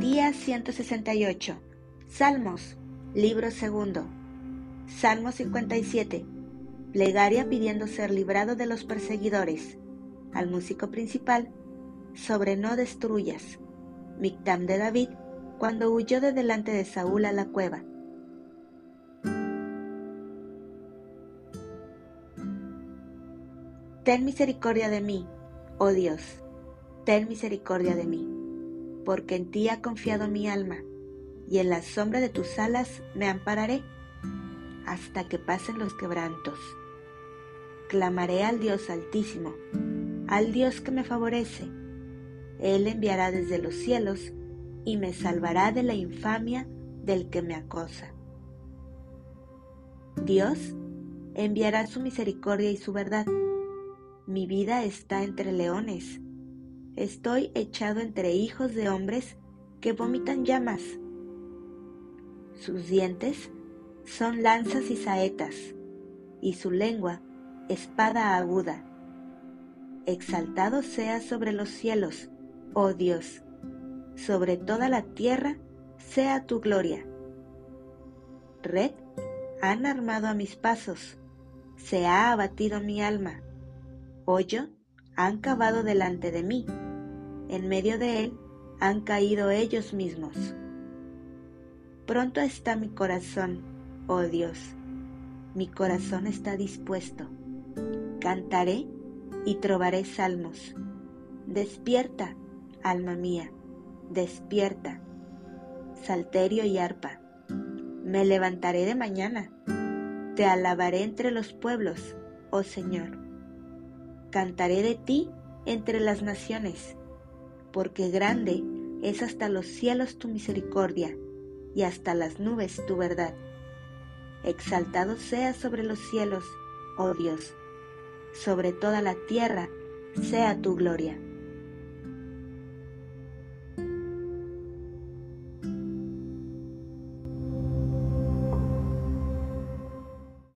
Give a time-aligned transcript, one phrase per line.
[0.00, 1.60] 168.
[2.08, 2.76] Salmos,
[3.14, 4.06] libro segundo.
[4.86, 6.24] Salmo 57.
[6.92, 9.76] Plegaria pidiendo ser librado de los perseguidores.
[10.32, 11.50] Al músico principal,
[12.14, 13.58] sobre no destruyas.
[14.18, 15.10] Mictam de David,
[15.58, 17.82] cuando huyó de delante de Saúl a la cueva.
[24.04, 25.26] Ten misericordia de mí,
[25.78, 26.22] oh Dios,
[27.04, 28.39] ten misericordia de mí,
[29.04, 30.78] porque en ti ha confiado mi alma,
[31.48, 33.82] y en la sombra de tus alas me ampararé,
[34.86, 36.58] hasta que pasen los quebrantos.
[37.88, 39.54] Clamaré al Dios altísimo,
[40.28, 41.64] al Dios que me favorece.
[42.60, 44.32] Él enviará desde los cielos
[44.84, 46.66] y me salvará de la infamia
[47.02, 48.14] del que me acosa.
[50.24, 50.74] Dios
[51.34, 53.26] enviará su misericordia y su verdad
[54.30, 56.20] mi vida está entre leones.
[57.00, 59.38] Estoy echado entre hijos de hombres
[59.80, 60.82] que vomitan llamas.
[62.52, 63.50] Sus dientes
[64.04, 65.54] son lanzas y saetas,
[66.42, 67.22] y su lengua
[67.70, 68.84] espada aguda.
[70.04, 72.28] Exaltado sea sobre los cielos,
[72.74, 73.44] oh Dios,
[74.14, 75.56] sobre toda la tierra
[75.96, 77.06] sea tu gloria.
[78.62, 78.92] Red
[79.62, 81.16] han armado a mis pasos,
[81.76, 83.40] se ha abatido mi alma
[84.26, 84.68] hoyo
[85.16, 86.66] han cavado delante de mí,
[87.50, 88.32] en medio de él
[88.80, 90.54] han caído ellos mismos.
[92.06, 93.62] Pronto está mi corazón,
[94.06, 94.58] oh Dios,
[95.54, 97.28] mi corazón está dispuesto.
[98.20, 98.86] Cantaré
[99.44, 100.74] y trovaré salmos.
[101.46, 102.36] Despierta,
[102.82, 103.50] alma mía,
[104.10, 105.00] despierta,
[106.02, 107.20] salterio y arpa.
[108.04, 109.50] Me levantaré de mañana,
[110.36, 112.16] te alabaré entre los pueblos,
[112.50, 113.30] oh Señor
[114.30, 115.28] Cantaré de ti
[115.66, 116.96] entre las naciones,
[117.72, 118.62] porque grande
[119.02, 121.16] es hasta los cielos tu misericordia
[121.74, 123.34] y hasta las nubes tu verdad.
[124.44, 126.44] Exaltado sea sobre los cielos,
[126.96, 127.54] oh Dios,
[128.32, 129.68] sobre toda la tierra
[130.22, 131.18] sea tu gloria.